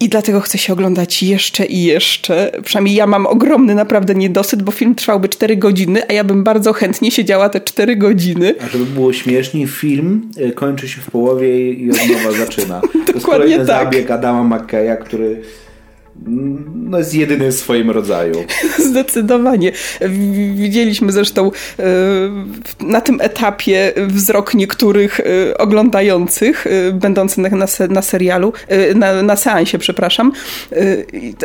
I 0.00 0.08
dlatego 0.08 0.40
chcę 0.40 0.58
się 0.58 0.72
oglądać 0.72 1.22
jeszcze 1.22 1.66
i 1.66 1.82
jeszcze. 1.82 2.52
Przynajmniej 2.64 2.94
ja 2.94 3.06
mam 3.06 3.26
ogromny 3.26 3.74
naprawdę 3.74 4.14
niedosyt, 4.14 4.62
bo 4.62 4.72
film 4.72 4.94
trwałby 4.94 5.28
4 5.28 5.56
godziny, 5.56 6.02
a 6.08 6.12
ja 6.12 6.24
bym 6.24 6.44
bardzo 6.44 6.72
chętnie 6.72 7.10
siedziała 7.10 7.48
te 7.48 7.60
4 7.60 7.96
godziny. 7.96 8.54
A 8.64 8.68
żeby 8.68 8.84
było 8.84 9.12
śmieszniej, 9.12 9.66
film 9.66 10.30
e, 10.36 10.52
kończy 10.52 10.88
się 10.88 11.00
w 11.00 11.10
połowie 11.10 11.72
i 11.72 11.90
od 11.90 11.96
nowa 11.96 12.38
zaczyna. 12.38 12.80
to 12.80 13.12
jest 13.12 13.26
kolejny 13.32 13.56
tak. 13.56 13.66
zabieg 13.66 14.10
Adama 14.10 14.56
McKeya, 14.56 14.96
który 15.04 15.42
no 16.74 16.98
jest 16.98 17.14
jedyny 17.14 17.52
w 17.52 17.54
swoim 17.54 17.90
rodzaju. 17.90 18.34
Zdecydowanie. 18.90 19.72
Widzieliśmy 20.54 21.12
zresztą 21.12 21.50
e, 21.78 21.82
na 22.80 23.00
tym 23.00 23.20
etapie 23.20 23.92
wzrok 23.96 24.54
niektórych 24.54 25.20
e, 25.20 25.58
oglądających, 25.58 26.66
e, 26.66 26.92
będących 26.92 27.52
na, 27.52 27.66
na 27.88 28.02
serialu, 28.02 28.52
na, 28.94 29.22
na 29.22 29.36
seansie, 29.36 29.78
przepraszam. 29.78 30.32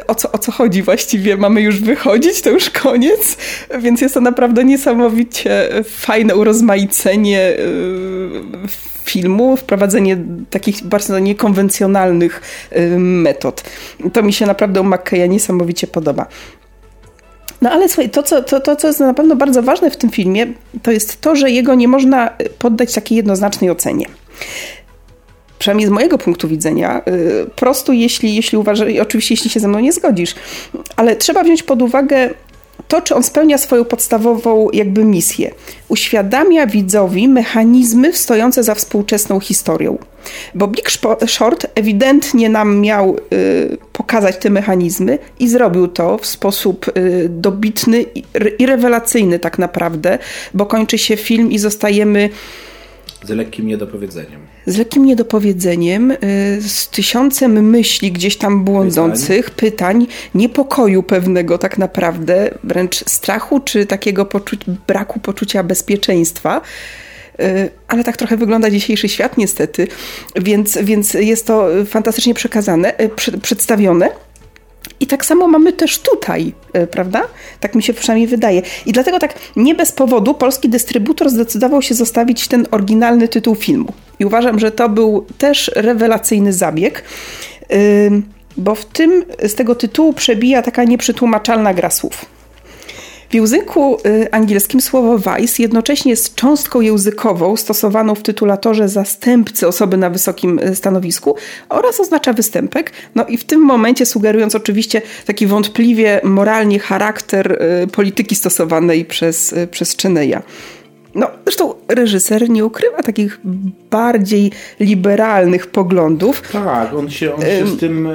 O 0.07 0.15
co, 0.15 0.31
o 0.31 0.37
co 0.37 0.51
chodzi 0.51 0.83
właściwie? 0.83 1.37
Mamy 1.37 1.61
już 1.61 1.79
wychodzić, 1.79 2.41
to 2.41 2.49
już 2.49 2.69
koniec, 2.69 3.37
więc 3.79 4.01
jest 4.01 4.13
to 4.13 4.21
naprawdę 4.21 4.63
niesamowicie 4.63 5.69
fajne 5.83 6.35
urozmaicenie 6.35 7.53
filmu, 9.09 9.57
wprowadzenie 9.57 10.17
takich 10.49 10.83
bardzo 10.83 11.19
niekonwencjonalnych 11.19 12.41
metod. 12.97 13.63
To 14.13 14.23
mi 14.23 14.33
się 14.33 14.45
naprawdę 14.45 14.81
u 14.81 14.83
McKeya 14.83 15.29
niesamowicie 15.29 15.87
podoba. 15.87 16.25
No 17.61 17.71
ale 17.71 17.89
słuchaj, 17.89 18.09
to 18.09 18.23
co, 18.23 18.43
to, 18.43 18.59
to, 18.59 18.75
co 18.75 18.87
jest 18.87 18.99
na 18.99 19.13
pewno 19.13 19.35
bardzo 19.35 19.63
ważne 19.63 19.91
w 19.91 19.97
tym 19.97 20.09
filmie, 20.09 20.47
to 20.83 20.91
jest 20.91 21.21
to, 21.21 21.35
że 21.35 21.51
jego 21.51 21.75
nie 21.75 21.87
można 21.87 22.29
poddać 22.59 22.93
takiej 22.93 23.15
jednoznacznej 23.15 23.69
ocenie 23.71 24.05
przynajmniej 25.59 25.87
z 25.87 25.91
mojego 25.91 26.17
punktu 26.17 26.47
widzenia, 26.47 27.01
y, 27.07 27.49
prosto 27.55 27.93
jeśli, 27.93 28.35
jeśli 28.35 28.57
uważasz, 28.57 28.89
oczywiście 29.01 29.33
jeśli 29.33 29.49
się 29.49 29.59
ze 29.59 29.67
mną 29.67 29.79
nie 29.79 29.93
zgodzisz, 29.93 30.35
ale 30.95 31.15
trzeba 31.15 31.43
wziąć 31.43 31.63
pod 31.63 31.81
uwagę 31.81 32.29
to, 32.87 33.01
czy 33.01 33.15
on 33.15 33.23
spełnia 33.23 33.57
swoją 33.57 33.85
podstawową 33.85 34.69
jakby 34.73 35.03
misję. 35.03 35.51
Uświadamia 35.87 36.67
widzowi 36.67 37.27
mechanizmy 37.27 38.13
stojące 38.13 38.63
za 38.63 38.75
współczesną 38.75 39.39
historią. 39.39 39.97
Bo 40.55 40.67
Big 40.67 40.89
Short 41.27 41.67
ewidentnie 41.75 42.49
nam 42.49 42.79
miał 42.79 43.17
y, 43.33 43.77
pokazać 43.93 44.37
te 44.37 44.49
mechanizmy 44.49 45.19
i 45.39 45.49
zrobił 45.49 45.87
to 45.87 46.17
w 46.17 46.25
sposób 46.25 46.97
y, 46.97 47.27
dobitny 47.29 48.01
i, 48.15 48.23
i 48.59 48.65
rewelacyjny 48.65 49.39
tak 49.39 49.59
naprawdę, 49.59 50.19
bo 50.53 50.65
kończy 50.65 50.97
się 50.97 51.17
film 51.17 51.51
i 51.51 51.59
zostajemy 51.59 52.29
z 53.23 53.29
lekkim 53.29 53.67
niedopowiedzeniem. 53.67 54.41
Z 54.65 54.77
lekkim 54.77 55.05
niedopowiedzeniem, 55.05 56.11
y, 56.11 56.17
z 56.61 56.89
tysiącem 56.89 57.69
myśli 57.69 58.11
gdzieś 58.11 58.37
tam 58.37 58.63
błądzących, 58.63 59.49
pytań, 59.51 60.05
pytań 60.05 60.07
niepokoju 60.35 61.03
pewnego 61.03 61.57
tak 61.57 61.77
naprawdę, 61.77 62.49
wręcz 62.63 62.95
strachu 62.95 63.59
czy 63.59 63.85
takiego 63.85 64.25
poczu 64.25 64.55
braku 64.87 65.19
poczucia 65.19 65.63
bezpieczeństwa 65.63 66.61
y, 67.39 67.69
ale 67.87 68.03
tak 68.03 68.17
trochę 68.17 68.37
wygląda 68.37 68.69
dzisiejszy 68.69 69.09
świat 69.09 69.37
niestety, 69.37 69.87
więc, 70.35 70.77
więc 70.83 71.13
jest 71.13 71.47
to 71.47 71.67
fantastycznie 71.85 72.33
przekazane, 72.33 72.99
y, 73.01 73.37
przedstawione. 73.41 74.09
I 74.99 75.07
tak 75.07 75.25
samo 75.25 75.47
mamy 75.47 75.73
też 75.73 75.99
tutaj, 75.99 76.53
e, 76.73 76.87
prawda? 76.87 77.23
Tak 77.59 77.75
mi 77.75 77.83
się 77.83 77.93
przynajmniej 77.93 78.27
wydaje. 78.27 78.61
I 78.85 78.91
dlatego 78.91 79.19
tak 79.19 79.33
nie 79.55 79.75
bez 79.75 79.91
powodu 79.91 80.33
polski 80.33 80.69
dystrybutor 80.69 81.29
zdecydował 81.29 81.81
się 81.81 81.95
zostawić 81.95 82.47
ten 82.47 82.67
oryginalny 82.71 83.27
tytuł 83.27 83.55
filmu. 83.55 83.93
I 84.19 84.25
uważam, 84.25 84.59
że 84.59 84.71
to 84.71 84.89
był 84.89 85.25
też 85.37 85.71
rewelacyjny 85.75 86.53
zabieg, 86.53 87.03
bo 88.57 88.75
w 88.75 88.85
tym 88.85 89.25
z 89.43 89.55
tego 89.55 89.75
tytułu 89.75 90.13
przebija 90.13 90.61
taka 90.61 90.83
nieprzetłumaczalna 90.83 91.73
gra 91.73 91.89
słów. 91.89 92.36
W 93.29 93.33
języku 93.33 93.97
y, 94.05 94.31
angielskim 94.31 94.81
słowo 94.81 95.19
vice 95.19 95.63
jednocześnie 95.63 96.11
jest 96.11 96.35
cząstką 96.35 96.81
językową 96.81 97.55
stosowaną 97.55 98.15
w 98.15 98.23
tytulatorze 98.23 98.89
zastępcy 98.89 99.67
osoby 99.67 99.97
na 99.97 100.09
wysokim 100.09 100.59
y, 100.59 100.75
stanowisku 100.75 101.35
oraz 101.69 101.99
oznacza 101.99 102.33
występek. 102.33 102.91
No 103.15 103.25
i 103.25 103.37
w 103.37 103.43
tym 103.43 103.61
momencie 103.61 104.05
sugerując 104.05 104.55
oczywiście 104.55 105.01
taki 105.25 105.47
wątpliwie 105.47 106.21
moralnie 106.23 106.79
charakter 106.79 107.51
y, 107.83 107.87
polityki 107.87 108.35
stosowanej 108.35 109.05
przez, 109.05 109.55
przez 109.71 109.97
Cheneya. 109.97 110.41
No, 111.15 111.27
zresztą 111.43 111.73
reżyser 111.87 112.49
nie 112.49 112.65
ukrywa 112.65 113.03
takich 113.03 113.39
bardziej 113.89 114.51
liberalnych 114.79 115.67
poglądów. 115.67 116.41
Tak, 116.51 116.93
on 116.93 117.09
się, 117.09 117.35
on 117.35 117.41
się 117.41 117.67
z 117.67 117.79
tym 117.79 118.07
e, 118.07 118.13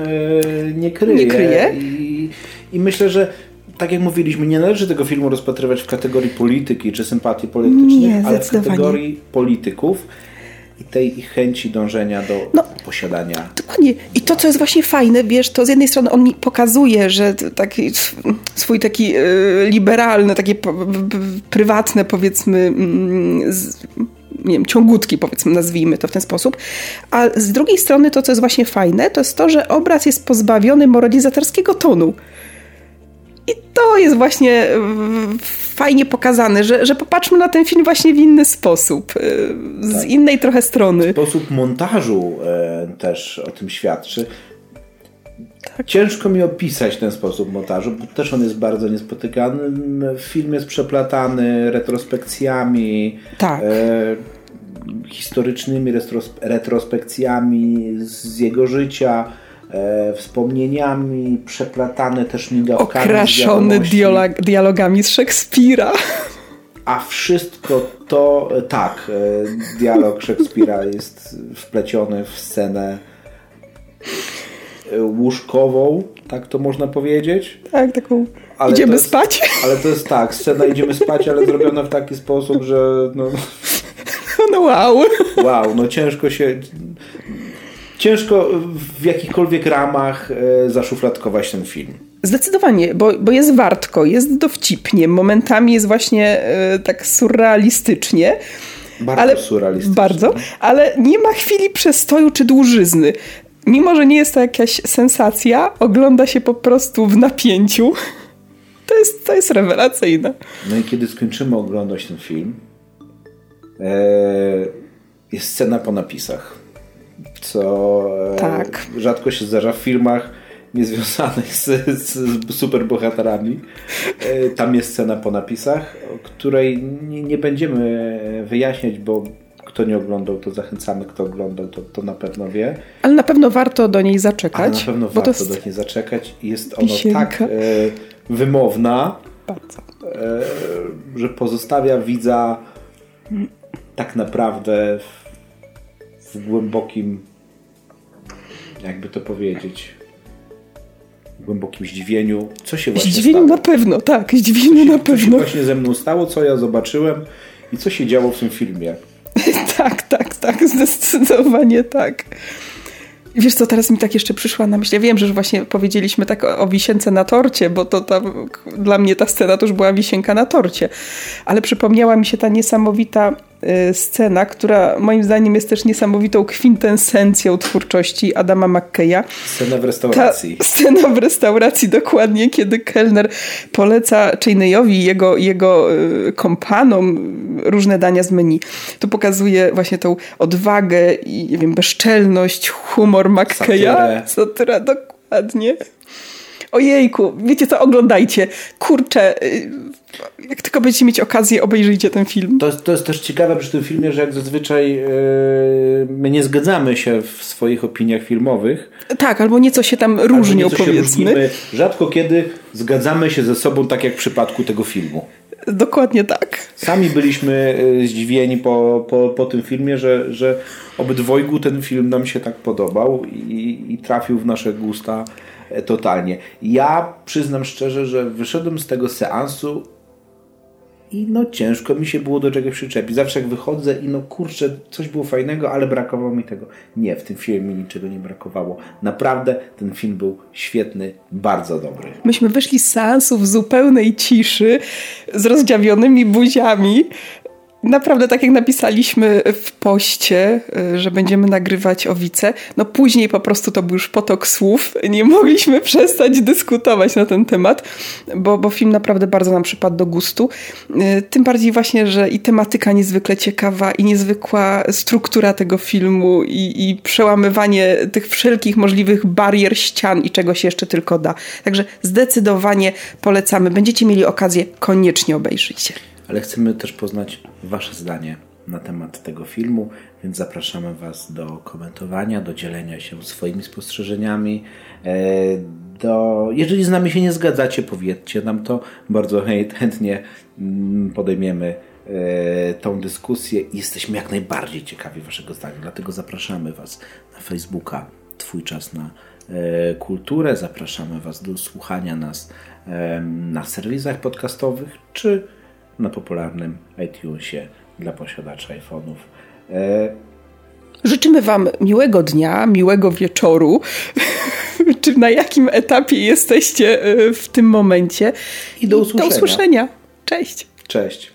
nie 0.75 0.91
kryje. 0.91 1.25
Nie 1.25 1.27
kryje. 1.27 1.75
I, 1.81 2.31
I 2.73 2.81
myślę, 2.81 3.09
że 3.09 3.33
tak 3.83 3.93
jak 3.93 4.01
mówiliśmy, 4.01 4.47
nie 4.47 4.61
należy 4.61 4.89
tego 4.89 5.05
filmu 5.05 5.29
rozpatrywać 5.29 5.83
w 5.83 5.87
kategorii 5.87 6.31
polityki 6.31 6.93
czy 6.93 7.05
sympatii 7.05 7.49
politycznych, 7.49 8.01
nie, 8.01 8.23
ale 8.27 8.41
w 8.41 8.51
kategorii 8.51 9.21
polityków 9.33 10.07
i 10.81 10.85
tej 10.85 11.19
ich 11.19 11.31
chęci 11.31 11.71
dążenia 11.71 12.23
do 12.23 12.51
no, 12.55 12.65
posiadania. 12.85 13.49
Dokładnie. 13.57 13.95
I 14.15 14.21
to, 14.21 14.37
co 14.37 14.47
jest 14.47 14.59
właśnie 14.59 14.83
fajne, 14.83 15.25
wiesz, 15.25 15.51
to 15.51 15.67
z 15.67 15.69
jednej 15.69 15.89
strony 15.89 16.11
on 16.11 16.23
mi 16.23 16.35
pokazuje, 16.35 17.11
że 17.11 17.35
taki 17.35 17.91
swój 18.55 18.79
taki 18.79 19.17
y, 19.17 19.69
liberalny, 19.71 20.35
takie 20.35 20.55
prywatne 21.51 22.05
powiedzmy 22.05 22.59
mm, 22.59 23.53
nie 24.45 24.53
wiem, 24.53 24.67
ciągutki, 24.67 25.19
powiedzmy, 25.19 25.53
nazwijmy 25.53 25.99
to 25.99 26.09
w 26.09 26.11
ten 26.11 26.23
sposób. 26.23 26.57
A 27.11 27.29
z 27.37 27.53
drugiej 27.53 27.79
strony 27.79 28.11
to, 28.11 28.23
co 28.23 28.33
jest 28.33 28.41
właśnie 28.41 28.65
fajne, 28.65 29.11
to 29.11 29.21
jest 29.21 29.37
to, 29.37 29.49
że 29.49 29.69
obraz 29.69 30.07
jest 30.07 30.27
pozbawiony 30.27 30.87
moralizatorskiego 30.87 31.75
tonu. 31.75 32.15
I 33.47 33.53
to 33.75 33.99
jest 33.99 34.17
właśnie 34.17 34.69
fajnie 35.75 36.07
pokazane, 36.07 36.65
że, 36.65 36.87
że 36.87 36.95
popatrzmy 36.95 37.39
na 37.39 37.49
ten 37.49 37.65
film 37.65 37.85
właśnie 37.85 38.15
w 38.15 38.17
inny 38.17 38.45
sposób, 38.45 39.13
z 39.81 40.01
tak. 40.01 40.11
innej 40.11 40.39
trochę 40.39 40.63
strony. 40.63 41.13
Sposób 41.13 41.51
montażu 41.51 42.39
e, 42.45 42.89
też 42.99 43.39
o 43.39 43.51
tym 43.51 43.71
świadczy. 43.71 44.27
Tak. 45.77 45.87
Ciężko 45.87 46.29
mi 46.29 46.43
opisać 46.43 46.97
ten 46.97 47.11
sposób 47.11 47.53
montażu, 47.53 47.91
bo 47.91 48.07
też 48.07 48.33
on 48.33 48.43
jest 48.43 48.59
bardzo 48.59 48.89
niespotykany. 48.89 49.59
Film 50.19 50.55
jest 50.55 50.67
przeplatany 50.67 51.71
retrospekcjami, 51.71 53.19
tak. 53.39 53.61
e, 53.63 54.17
historycznymi 55.09 55.93
retrospekcjami 56.41 57.95
z 57.99 58.39
jego 58.39 58.67
życia, 58.67 59.33
e, 59.73 60.13
wspomnieniami, 60.17 61.39
przeplatane 61.47 62.25
też 62.25 62.51
migawkami. 62.51 63.05
Okraszony 63.05 63.81
dialog, 63.81 64.33
dialogami 64.33 65.03
z 65.03 65.09
Szekspira. 65.09 65.93
A 66.85 67.01
wszystko 67.01 67.87
to, 68.09 68.49
tak, 68.69 69.11
e, 69.75 69.79
dialog 69.79 70.23
Szekspira 70.23 70.85
jest 70.85 71.39
wpleciony 71.55 72.25
w 72.25 72.39
scenę 72.39 72.99
łóżkową, 74.99 76.03
tak 76.29 76.47
to 76.47 76.59
można 76.59 76.87
powiedzieć. 76.87 77.61
Tak, 77.71 77.93
taką 77.93 78.27
ale 78.59 78.73
idziemy 78.73 78.93
jest, 78.93 79.07
spać. 79.07 79.51
Ale 79.65 79.77
to 79.77 79.89
jest 79.89 80.09
tak, 80.09 80.35
scena 80.35 80.65
idziemy 80.65 80.95
spać, 80.95 81.29
ale 81.29 81.47
zrobiona 81.47 81.83
w 81.83 81.89
taki 81.89 82.17
sposób, 82.17 82.63
że 82.63 83.11
no... 83.15 83.31
No 84.51 84.61
wow. 84.61 85.05
Wow, 85.45 85.75
no 85.75 85.89
ciężko 85.89 86.31
się... 86.31 86.61
Ciężko 88.03 88.49
w 89.01 89.05
jakichkolwiek 89.05 89.67
ramach 89.67 90.31
e, 90.31 90.71
zaszufladkować 90.71 91.51
ten 91.51 91.65
film. 91.65 91.95
Zdecydowanie, 92.23 92.95
bo, 92.95 93.13
bo 93.19 93.33
jest 93.33 93.55
wartko, 93.55 94.05
jest 94.05 94.39
dowcipnie, 94.39 95.09
momentami 95.09 95.73
jest 95.73 95.87
właśnie 95.87 96.41
e, 96.41 96.79
tak 96.79 97.07
surrealistycznie. 97.07 98.39
Bardzo 99.01 99.23
ale, 99.23 99.37
surrealistycznie. 99.37 99.95
Bardzo, 99.95 100.35
ale 100.61 100.97
nie 100.99 101.19
ma 101.19 101.33
chwili 101.33 101.71
przestoju 101.71 102.31
czy 102.31 102.45
dłużyzny 102.45 103.13
mimo 103.67 103.95
że 103.95 104.07
nie 104.07 104.17
jest 104.17 104.35
to 104.35 104.41
jakaś 104.41 104.71
sensacja, 104.87 105.79
ogląda 105.79 106.27
się 106.27 106.41
po 106.41 106.55
prostu 106.55 107.07
w 107.07 107.17
napięciu. 107.17 107.93
To 108.87 108.99
jest, 108.99 109.27
to 109.27 109.35
jest 109.35 109.51
rewelacyjne. 109.51 110.35
No 110.71 110.77
i 110.77 110.83
kiedy 110.83 111.09
skończymy 111.09 111.57
oglądać 111.57 112.07
ten 112.07 112.19
film, 112.19 112.55
e, 113.81 113.87
jest 115.33 115.49
scena 115.49 115.79
po 115.79 115.93
napisach, 115.93 116.62
co 117.43 118.05
e, 118.35 118.37
tak. 118.37 118.87
rzadko 118.97 119.31
się 119.31 119.45
zdarza 119.45 119.73
w 119.73 119.77
filmach 119.77 120.31
niezwiązanych 120.75 121.55
z, 121.55 121.65
z 122.03 122.55
superbohaterami. 122.55 123.61
E, 124.21 124.51
tam 124.51 124.75
jest 124.75 124.93
scena 124.93 125.17
po 125.17 125.31
napisach, 125.31 125.97
której 126.23 126.83
nie, 126.83 127.23
nie 127.23 127.39
będziemy 127.39 128.45
wyjaśniać, 128.49 128.99
bo 128.99 129.25
kto 129.65 129.85
nie 129.85 129.97
oglądał, 129.97 130.37
to 130.37 130.51
zachęcamy. 130.51 131.05
Kto 131.05 131.25
oglądał, 131.25 131.69
to, 131.69 131.83
to 131.83 132.03
na 132.03 132.15
pewno 132.15 132.49
wie. 132.49 132.77
Ale 133.03 133.15
na 133.15 133.23
pewno 133.23 133.51
warto 133.51 133.89
do 133.89 134.01
niej 134.01 134.19
zaczekać. 134.19 134.61
Ale 134.61 134.71
na 134.71 134.87
pewno 134.87 135.09
warto 135.09 135.31
jest... 135.31 135.49
do 135.49 135.55
niej 135.55 135.73
zaczekać. 135.73 136.35
Jest 136.43 136.75
ona 136.79 137.13
tak 137.13 137.43
e, 137.43 137.47
wymowna, 138.31 139.17
e, 139.49 140.41
że 141.17 141.29
pozostawia 141.29 141.99
widza 141.99 142.59
tak 143.97 144.17
naprawdę 144.17 144.99
w, 144.99 146.37
w 146.37 146.49
głębokim, 146.49 147.21
jakby 148.85 149.09
to 149.09 149.21
powiedzieć, 149.21 149.95
w 151.41 151.45
głębokim 151.45 151.87
zdziwieniu, 151.87 152.49
co 152.65 152.77
się 152.77 152.93
właśnie 152.93 153.11
Zdziwieniu 153.13 153.39
stało. 153.39 153.47
na 153.47 153.59
pewno, 153.59 154.01
tak, 154.01 154.35
zdziwieniu 154.35 154.85
się, 154.85 154.93
na 154.93 154.99
pewno. 154.99 155.17
Co 155.17 155.25
się 155.25 155.31
właśnie 155.31 155.63
ze 155.65 155.75
mną 155.75 155.95
stało, 155.95 156.27
co 156.27 156.45
ja 156.45 156.57
zobaczyłem 156.57 157.25
i 157.73 157.77
co 157.77 157.91
się 157.91 158.07
działo 158.07 158.31
w 158.31 158.39
tym 158.39 158.51
filmie. 158.51 158.95
tak, 159.77 160.03
tak, 160.03 160.35
tak, 160.35 160.69
zdecydowanie 160.69 161.85
tak. 161.85 162.25
Wiesz 163.35 163.55
co, 163.55 163.67
teraz 163.67 163.91
mi 163.91 163.99
tak 163.99 164.15
jeszcze 164.15 164.35
przyszła 164.35 164.67
na 164.67 164.79
myśl. 164.79 164.95
Ja 164.95 165.01
wiem, 165.01 165.19
że 165.19 165.27
właśnie 165.27 165.65
powiedzieliśmy 165.65 166.27
tak 166.27 166.45
o, 166.45 166.59
o 166.59 166.69
wisience 166.69 167.11
na 167.11 167.25
torcie, 167.25 167.71
bo 167.71 167.85
to 167.85 168.01
tam, 168.01 168.49
dla 168.79 168.99
mnie 168.99 169.17
ta 169.17 169.27
scena 169.27 169.57
to 169.57 169.67
już 169.67 169.73
była 169.73 169.93
wisienka 169.93 170.35
na 170.35 170.47
torcie. 170.47 170.89
Ale 171.45 171.63
przypomniała 171.63 172.17
mi 172.17 172.27
się 172.27 172.37
ta 172.39 172.49
niesamowita 172.49 173.37
scena, 173.93 174.47
która 174.47 174.99
moim 174.99 175.25
zdaniem 175.25 175.55
jest 175.55 175.69
też 175.69 175.85
niesamowitą 175.85 176.45
kwintesencją 176.45 177.59
twórczości 177.59 178.35
Adama 178.35 178.69
McKeya. 178.69 179.25
Scena 179.47 179.79
w 179.79 179.85
restauracji. 179.85 180.57
Ta 180.57 180.65
scena 180.65 181.09
w 181.09 181.19
restauracji, 181.19 181.89
dokładnie, 181.89 182.51
kiedy 182.51 182.79
kelner 182.79 183.29
poleca 183.73 184.31
Cheney'owi 184.31 184.91
i 184.91 185.05
jego, 185.05 185.37
jego 185.37 185.95
y, 185.95 186.33
kompanom 186.33 187.37
różne 187.65 187.99
dania 187.99 188.23
z 188.23 188.31
menu. 188.31 188.61
To 188.99 189.09
pokazuje 189.09 189.73
właśnie 189.73 189.99
tą 189.99 190.17
odwagę 190.39 191.15
i 191.15 191.47
nie 191.51 191.59
wiem, 191.59 191.75
bezczelność, 191.75 192.69
humor 192.69 193.31
McKeya. 193.31 194.23
Satyra, 194.27 194.81
dokładnie. 194.81 195.77
Ojejku, 196.73 197.33
wiecie 197.45 197.67
co, 197.67 197.81
oglądajcie. 197.81 198.47
Kurczę, 198.79 199.45
y, 199.45 199.71
jak 200.49 200.63
tylko 200.63 200.81
będziecie 200.81 201.05
mieć 201.05 201.21
okazję, 201.21 201.63
obejrzyjcie 201.63 202.11
ten 202.11 202.25
film. 202.25 202.59
To, 202.59 202.73
to 202.73 202.93
jest 202.93 203.07
też 203.07 203.21
ciekawe 203.21 203.57
przy 203.57 203.71
tym 203.71 203.85
filmie, 203.85 204.13
że 204.13 204.21
jak 204.21 204.33
zazwyczaj 204.33 204.93
yy, 204.95 205.03
my 206.11 206.31
nie 206.31 206.43
zgadzamy 206.43 206.97
się 206.97 207.23
w 207.23 207.45
swoich 207.45 207.85
opiniach 207.85 208.23
filmowych. 208.23 208.91
Tak, 209.19 209.41
albo 209.41 209.59
nieco 209.59 209.83
się 209.83 209.97
tam 209.97 210.21
różnią, 210.21 210.71
powiedzmy. 210.71 211.51
Rzadko 211.73 212.07
kiedy 212.07 212.45
zgadzamy 212.73 213.31
się 213.31 213.43
ze 213.43 213.55
sobą, 213.55 213.89
tak 213.89 214.05
jak 214.05 214.15
w 214.15 214.17
przypadku 214.17 214.65
tego 214.65 214.85
filmu. 214.85 215.25
Dokładnie 215.67 216.25
tak. 216.25 216.59
Sami 216.77 217.11
byliśmy 217.11 217.79
y, 218.03 218.09
zdziwieni 218.09 218.57
po, 218.57 219.07
po, 219.11 219.29
po 219.29 219.47
tym 219.47 219.63
filmie, 219.63 219.99
że, 219.99 220.33
że 220.35 220.59
obydwojgu 220.99 221.61
ten 221.61 221.83
film 221.83 222.09
nam 222.09 222.27
się 222.27 222.41
tak 222.41 222.55
podobał 222.55 223.25
i, 223.25 223.85
i 223.89 223.99
trafił 223.99 224.39
w 224.39 224.47
nasze 224.47 224.73
gusta 224.73 225.25
totalnie. 225.87 226.39
Ja 226.63 227.13
przyznam 227.25 227.65
szczerze, 227.65 228.07
że 228.07 228.31
wyszedłem 228.31 228.79
z 228.79 228.87
tego 228.87 229.09
seansu 229.09 229.83
i 231.13 231.27
no 231.29 231.45
ciężko 231.45 231.95
mi 231.95 232.07
się 232.07 232.21
było 232.21 232.41
do 232.41 232.51
czegoś 232.51 232.75
przyczepić. 232.75 233.17
Zawsze 233.17 233.41
jak 233.41 233.49
wychodzę 233.49 233.99
i 234.03 234.09
no 234.09 234.21
kurczę, 234.21 234.77
coś 234.91 235.09
było 235.09 235.25
fajnego, 235.25 235.73
ale 235.73 235.87
brakowało 235.87 236.35
mi 236.35 236.45
tego. 236.45 236.67
Nie, 236.97 237.17
w 237.17 237.23
tym 237.23 237.37
filmie 237.37 237.75
niczego 237.75 238.09
nie 238.09 238.19
brakowało. 238.19 238.77
Naprawdę 239.03 239.57
ten 239.77 239.95
film 239.95 240.17
był 240.17 240.39
świetny, 240.53 241.13
bardzo 241.33 241.79
dobry. 241.79 242.09
Myśmy 242.25 242.49
wyszli 242.49 242.79
z 242.79 242.89
seansu 242.89 243.39
w 243.39 243.47
zupełnej 243.47 244.15
ciszy, 244.15 244.79
z 245.35 245.47
rozdziawionymi 245.47 246.27
buziami, 246.27 247.05
Naprawdę, 247.83 248.29
tak 248.29 248.43
jak 248.43 248.53
napisaliśmy 248.53 249.43
w 249.63 249.73
poście, 249.73 250.61
y, 250.95 251.01
że 251.01 251.11
będziemy 251.11 251.49
nagrywać 251.49 252.07
owice, 252.07 252.55
no 252.77 252.85
później 252.85 253.29
po 253.29 253.41
prostu 253.41 253.71
to 253.71 253.83
był 253.83 253.95
już 253.95 254.09
potok 254.09 254.47
słów. 254.47 254.95
Nie 255.11 255.25
mogliśmy 255.25 255.81
przestać 255.91 256.41
dyskutować 256.41 257.17
na 257.17 257.27
ten 257.27 257.45
temat, 257.45 257.89
bo, 258.37 258.59
bo 258.59 258.71
film 258.71 258.93
naprawdę 258.93 259.27
bardzo 259.27 259.53
nam 259.53 259.63
przypadł 259.63 259.97
do 259.97 260.07
gustu. 260.07 260.49
Y, 260.91 261.23
tym 261.23 261.45
bardziej 261.45 261.73
właśnie, 261.73 262.07
że 262.07 262.29
i 262.29 262.41
tematyka 262.41 262.93
niezwykle 262.93 263.37
ciekawa, 263.37 263.93
i 263.93 264.05
niezwykła 264.05 264.85
struktura 264.91 265.53
tego 265.53 265.79
filmu, 265.79 266.43
i, 266.43 266.91
i 266.91 266.97
przełamywanie 267.03 267.97
tych 268.13 268.29
wszelkich 268.29 268.77
możliwych 268.77 269.27
barier, 269.27 269.79
ścian 269.79 270.23
i 270.23 270.31
czego 270.31 270.55
się 270.55 270.69
jeszcze 270.69 270.87
tylko 270.87 271.19
da. 271.19 271.35
Także 271.65 271.85
zdecydowanie 272.03 272.93
polecamy. 273.21 273.71
Będziecie 273.71 274.07
mieli 274.07 274.25
okazję, 274.25 274.65
koniecznie 274.79 275.37
obejrzyjcie 275.37 276.12
ale 276.33 276.41
chcemy 276.41 276.75
też 276.75 276.93
poznać 276.93 277.41
Wasze 277.63 277.95
zdanie 277.95 278.37
na 278.69 278.79
temat 278.79 279.23
tego 279.23 279.45
filmu, 279.45 279.91
więc 280.25 280.37
zapraszamy 280.37 280.95
Was 280.95 281.33
do 281.33 281.47
komentowania, 281.47 282.41
do 282.41 282.55
dzielenia 282.55 283.01
się 283.01 283.23
swoimi 283.23 283.63
spostrzeżeniami. 283.63 284.65
E, 285.05 285.15
do, 286.01 286.49
jeżeli 286.53 286.85
z 286.85 286.89
nami 286.89 287.11
się 287.11 287.21
nie 287.21 287.33
zgadzacie, 287.33 287.83
powiedzcie 287.83 288.43
nam 288.43 288.63
to. 288.63 288.81
Bardzo 289.11 289.43
chętnie 289.75 290.23
mm, 290.59 291.11
podejmiemy 291.11 291.75
e, 292.07 292.75
tą 292.75 293.01
dyskusję 293.01 293.61
i 293.61 293.77
jesteśmy 293.77 294.17
jak 294.17 294.31
najbardziej 294.31 294.85
ciekawi 294.85 295.21
Waszego 295.21 295.55
zdania. 295.55 295.77
Dlatego 295.83 296.13
zapraszamy 296.13 296.73
Was 296.73 297.01
na 297.35 297.41
Facebooka 297.41 298.07
Twój 298.39 298.63
Czas 298.63 298.95
na 298.95 299.11
e, 299.49 299.95
Kulturę. 299.95 300.57
Zapraszamy 300.57 301.21
Was 301.21 301.43
do 301.43 301.59
słuchania 301.59 302.17
nas 302.17 302.53
na 303.51 303.65
serwisach 303.65 304.21
podcastowych 304.21 304.99
czy 305.13 305.47
na 305.99 306.11
popularnym 306.11 306.77
iTunesie 306.99 307.69
dla 307.99 308.13
posiadaczy 308.13 308.69
iPhone'ów. 308.69 309.17
E... 309.71 310.15
Życzymy 311.05 311.43
Wam 311.43 311.69
miłego 311.81 312.23
dnia, 312.23 312.67
miłego 312.67 313.11
wieczoru, 313.11 313.81
czy 315.03 315.19
na 315.19 315.31
jakim 315.31 315.69
etapie 315.73 316.17
jesteście 316.17 317.03
e, 317.03 317.33
w 317.35 317.49
tym 317.49 317.67
momencie. 317.67 318.33
I 318.81 318.89
do 318.89 318.99
usłyszenia. 318.99 319.31
Do 319.31 319.37
usłyszenia. 319.37 319.89
Cześć. 320.25 320.67
Cześć. 320.89 321.32